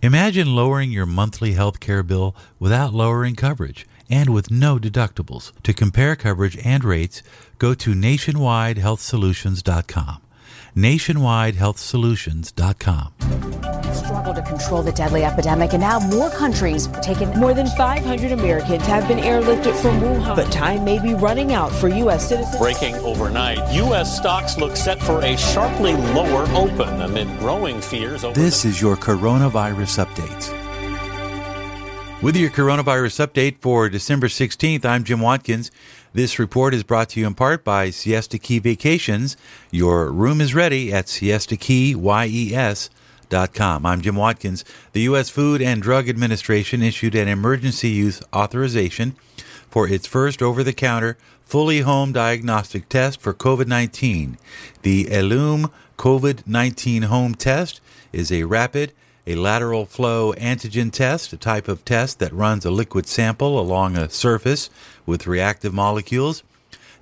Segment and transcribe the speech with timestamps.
[0.00, 5.50] Imagine lowering your monthly health care bill without lowering coverage and with no deductibles.
[5.64, 7.24] To compare coverage and rates,
[7.58, 10.22] go to nationwidehealthsolutions.com.
[10.76, 13.12] nationwidehealthsolutions.com.
[13.92, 17.28] Struggle to control the deadly epidemic, and now more countries are taking.
[17.38, 21.70] More than 500 Americans have been airlifted from Wuhan, but time may be running out
[21.72, 22.28] for U.S.
[22.28, 22.58] citizens.
[22.58, 24.16] Breaking overnight, U.S.
[24.16, 28.24] stocks look set for a sharply lower open amid growing fears.
[28.24, 30.54] Over This is your coronavirus update.
[32.20, 35.70] With your coronavirus update for December 16th, I'm Jim Watkins.
[36.18, 39.36] This report is brought to you in part by Siesta Key Vacations.
[39.70, 43.86] Your room is ready at siestakeyes.com.
[43.86, 44.64] I'm Jim Watkins.
[44.94, 45.30] The U.S.
[45.30, 49.14] Food and Drug Administration issued an emergency use authorization
[49.70, 54.38] for its first over the counter fully home diagnostic test for COVID 19.
[54.82, 57.80] The Ellume COVID 19 home test
[58.12, 58.92] is a rapid,
[59.28, 63.94] a lateral flow antigen test, a type of test that runs a liquid sample along
[63.94, 64.70] a surface
[65.04, 66.42] with reactive molecules.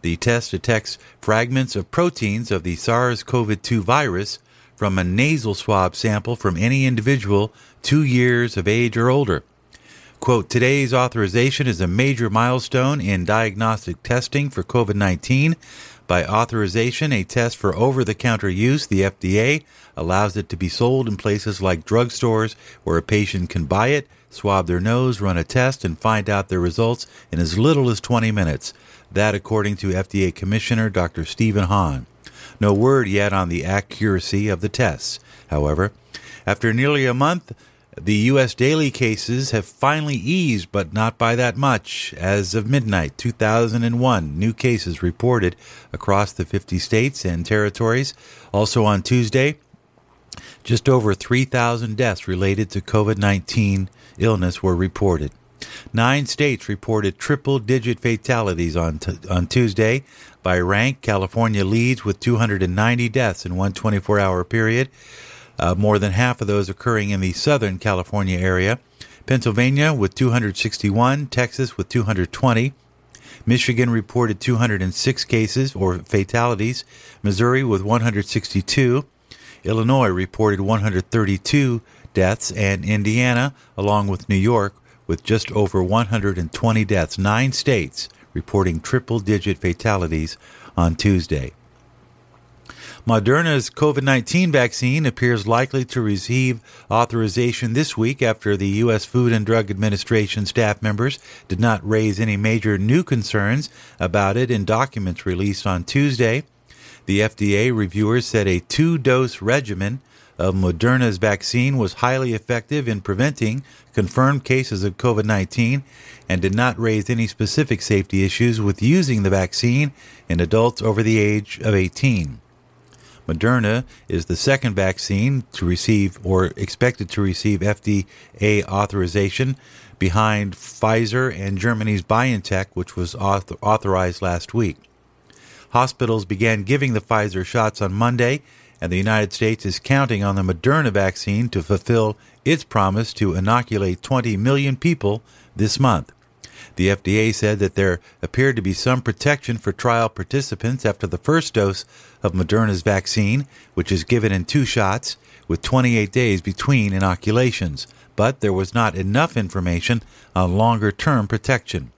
[0.03, 4.41] The test detects fragments of proteins of the SARS CoV 2 virus
[4.75, 9.45] from a nasal swab sample from any individual two years of age or older.
[10.19, 15.55] Quote, today's authorization is a major milestone in diagnostic testing for COVID 19.
[16.07, 19.65] By authorization, a test for over the counter use, the FDA
[19.97, 22.55] allows it to be sold in places like drugstores
[22.85, 26.49] where a patient can buy it, swab their nose, run a test, and find out
[26.49, 28.73] their results in as little as 20 minutes.
[29.11, 31.25] That, according to FDA Commissioner Dr.
[31.25, 32.07] Stephen Hahn.
[32.61, 35.19] No word yet on the accuracy of the tests.
[35.49, 35.93] However,
[36.47, 37.53] after nearly a month,
[38.01, 38.55] the U.S.
[38.55, 42.13] daily cases have finally eased, but not by that much.
[42.15, 45.57] As of midnight, 2001 new cases reported
[45.93, 48.13] across the 50 states and territories.
[48.53, 49.59] Also on Tuesday,
[50.63, 55.33] just over 3,000 deaths related to COVID 19 illness were reported.
[55.93, 60.05] Nine states reported triple digit fatalities on, t- on Tuesday.
[60.43, 64.91] By rank, California leads with 290 deaths in one 24 hour period,
[65.59, 68.79] uh, more than half of those occurring in the Southern California area.
[69.27, 72.73] Pennsylvania with 261, Texas with 220.
[73.45, 76.85] Michigan reported 206 cases or fatalities,
[77.23, 79.05] Missouri with 162.
[79.65, 81.83] Illinois reported 132
[82.15, 84.75] deaths, and Indiana, along with New York,
[85.07, 87.19] with just over 120 deaths.
[87.19, 90.37] Nine states reporting triple digit fatalities
[90.77, 91.53] on Tuesday.
[93.07, 96.59] Moderna's COVID 19 vaccine appears likely to receive
[96.91, 99.05] authorization this week after the U.S.
[99.05, 104.51] Food and Drug Administration staff members did not raise any major new concerns about it
[104.51, 106.43] in documents released on Tuesday.
[107.05, 110.01] The FDA reviewers said a two dose regimen
[110.37, 113.63] of Moderna's vaccine was highly effective in preventing
[113.93, 115.85] confirmed cases of COVID 19
[116.29, 119.93] and did not raise any specific safety issues with using the vaccine
[120.29, 122.41] in adults over the age of 18.
[123.27, 129.57] Moderna is the second vaccine to receive or expected to receive FDA authorization
[129.99, 134.77] behind Pfizer and Germany's BioNTech, which was author- authorized last week.
[135.71, 138.43] Hospitals began giving the Pfizer shots on Monday,
[138.81, 143.35] and the United States is counting on the Moderna vaccine to fulfill its promise to
[143.35, 145.23] inoculate 20 million people
[145.57, 146.13] this month.
[146.77, 151.17] The FDA said that there appeared to be some protection for trial participants after the
[151.19, 151.87] first dose
[152.23, 155.17] of Moderna's vaccine, which is given in two shots
[155.49, 160.03] with 28 days between inoculations, but there was not enough information
[160.35, 161.93] on longer term protection.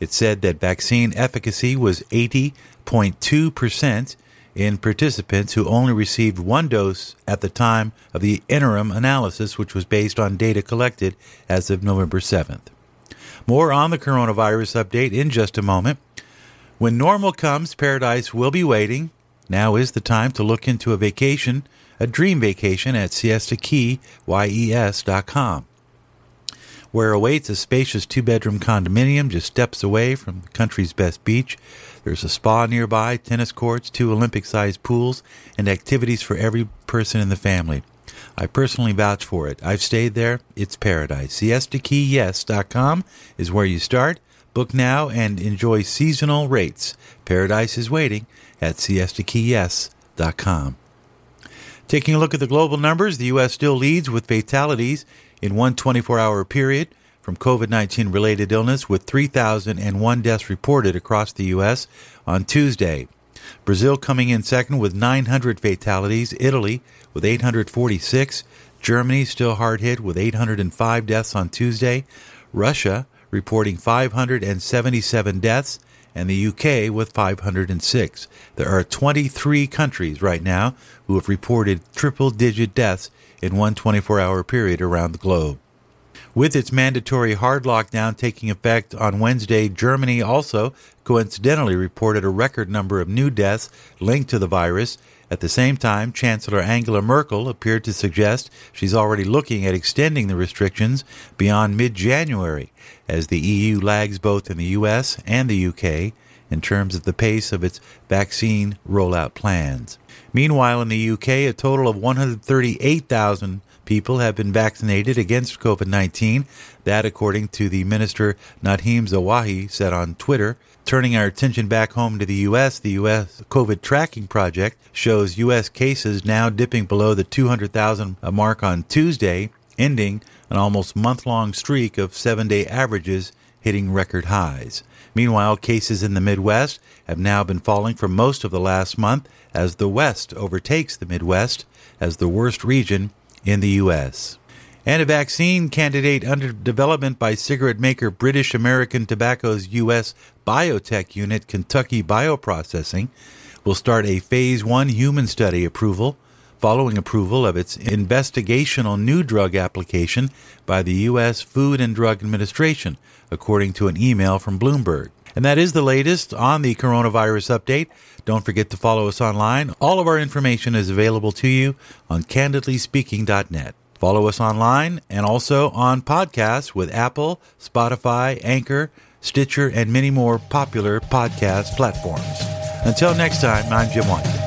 [0.00, 4.16] It said that vaccine efficacy was 80.2%
[4.54, 9.74] in participants who only received one dose at the time of the interim analysis, which
[9.74, 11.14] was based on data collected
[11.48, 12.70] as of November 7th.
[13.46, 15.98] More on the coronavirus update in just a moment.
[16.78, 19.10] When normal comes, paradise will be waiting.
[19.48, 21.64] Now is the time to look into a vacation,
[22.00, 25.66] a dream vacation at siestakeyes.com,
[26.90, 31.58] where awaits a spacious two bedroom condominium just steps away from the country's best beach.
[32.02, 35.22] There's a spa nearby, tennis courts, two Olympic sized pools,
[35.56, 37.82] and activities for every person in the family.
[38.36, 39.60] I personally vouch for it.
[39.62, 40.40] I've stayed there.
[40.56, 41.40] It's paradise.
[41.40, 43.04] SiestaKeyYes.com
[43.38, 44.20] is where you start.
[44.52, 46.96] Book now and enjoy seasonal rates.
[47.24, 48.26] Paradise is waiting
[48.60, 50.76] at SiestaKeyYes.com.
[51.86, 53.52] Taking a look at the global numbers, the U.S.
[53.52, 55.04] still leads with fatalities
[55.42, 56.88] in one 24 hour period
[57.20, 61.86] from COVID 19 related illness, with 3,001 deaths reported across the U.S.
[62.26, 63.08] on Tuesday.
[63.64, 66.82] Brazil coming in second with 900 fatalities, Italy
[67.12, 68.44] with 846,
[68.80, 72.04] Germany still hard hit with 805 deaths on Tuesday.
[72.52, 75.78] Russia reporting 577 deaths
[76.14, 78.28] and the UK with 506.
[78.56, 80.74] There are 23 countries right now
[81.06, 83.10] who have reported triple digit deaths
[83.42, 85.58] in one 24 hour period around the globe.
[86.36, 92.68] With its mandatory hard lockdown taking effect on Wednesday, Germany also coincidentally reported a record
[92.68, 93.70] number of new deaths
[94.00, 94.98] linked to the virus.
[95.30, 100.26] At the same time, Chancellor Angela Merkel appeared to suggest she's already looking at extending
[100.26, 101.04] the restrictions
[101.36, 102.72] beyond mid January,
[103.08, 106.14] as the EU lags both in the US and the UK
[106.50, 109.98] in terms of the pace of its vaccine rollout plans.
[110.32, 116.46] Meanwhile, in the UK, a total of 138,000 people have been vaccinated against COVID 19.
[116.84, 120.56] That, according to the minister Nadhim Zahawi, said on Twitter.
[120.84, 123.42] Turning our attention back home to the U.S., the U.S.
[123.48, 125.70] COVID tracking project shows U.S.
[125.70, 129.48] cases now dipping below the 200,000 mark on Tuesday,
[129.78, 130.20] ending
[130.50, 134.82] an almost month long streak of seven day averages hitting record highs.
[135.14, 139.26] Meanwhile, cases in the Midwest have now been falling for most of the last month
[139.54, 141.64] as the West overtakes the Midwest
[141.98, 143.10] as the worst region
[143.44, 144.38] in the U.S.
[144.86, 150.14] And a vaccine candidate under development by cigarette maker British American Tobacco's U.S.
[150.46, 153.08] biotech unit, Kentucky Bioprocessing,
[153.64, 156.16] will start a phase one human study approval
[156.58, 160.30] following approval of its investigational new drug application
[160.64, 161.42] by the U.S.
[161.42, 162.96] Food and Drug Administration,
[163.30, 165.10] according to an email from Bloomberg.
[165.34, 167.88] And that is the latest on the coronavirus update.
[168.24, 169.74] Don't forget to follow us online.
[169.80, 171.74] All of our information is available to you
[172.08, 173.74] on candidlyspeaking.net.
[173.98, 178.90] Follow us online and also on podcasts with Apple, Spotify, Anchor,
[179.20, 182.42] Stitcher, and many more popular podcast platforms.
[182.84, 184.43] Until next time, I'm Jim Watkins.